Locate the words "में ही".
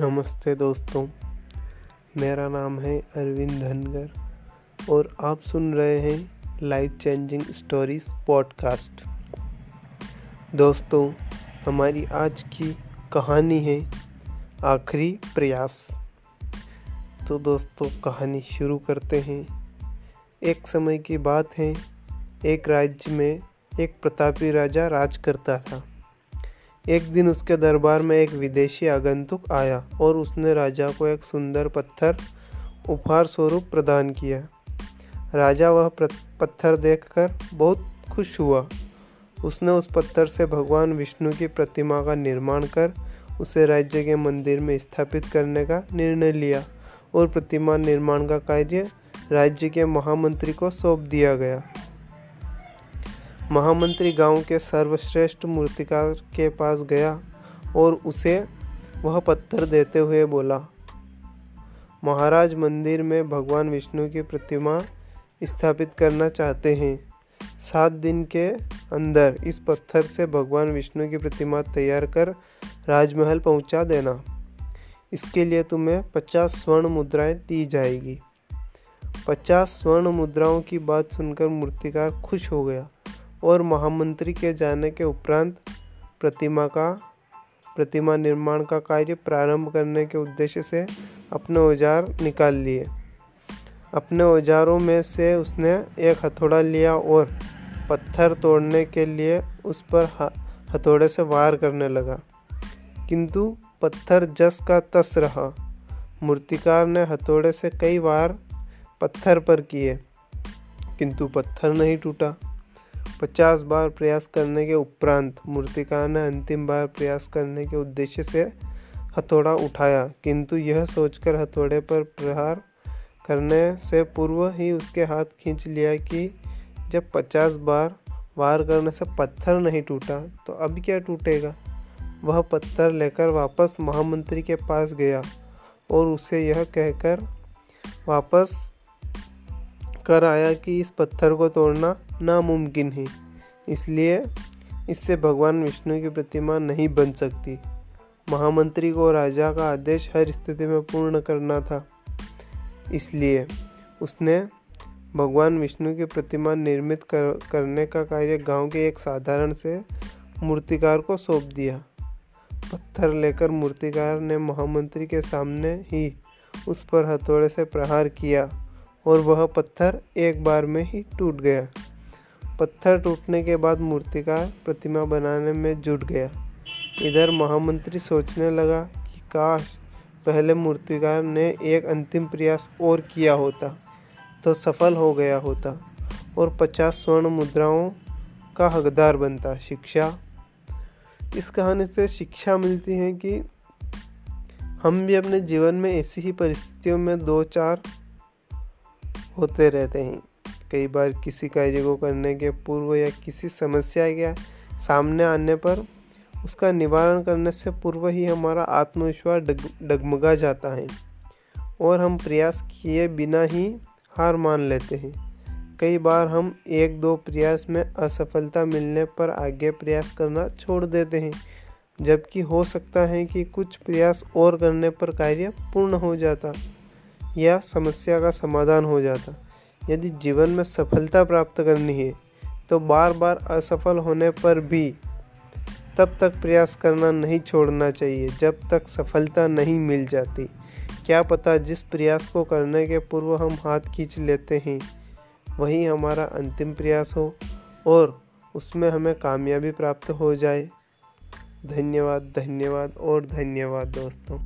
170.66-171.04